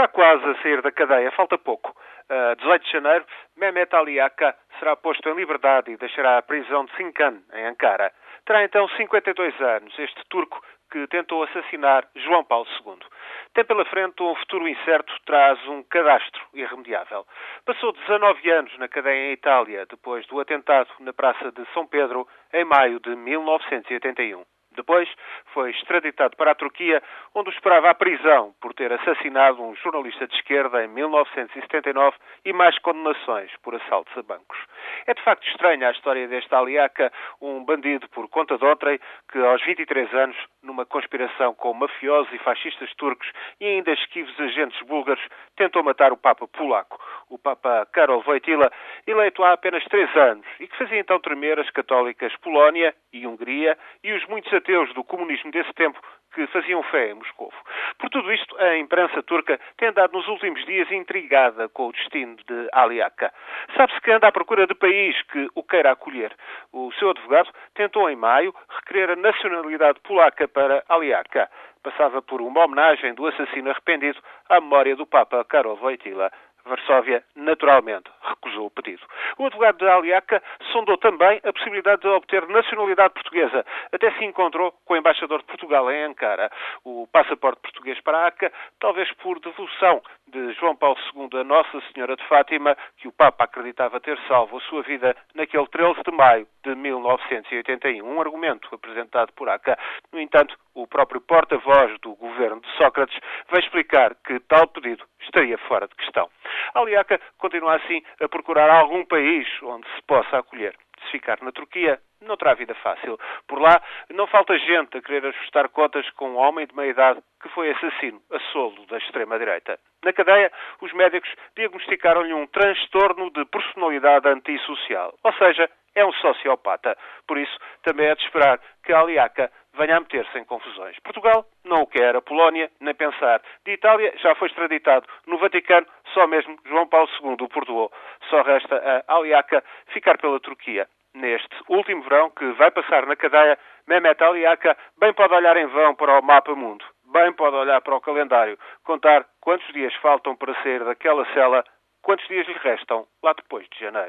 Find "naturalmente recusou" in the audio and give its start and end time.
77.34-78.66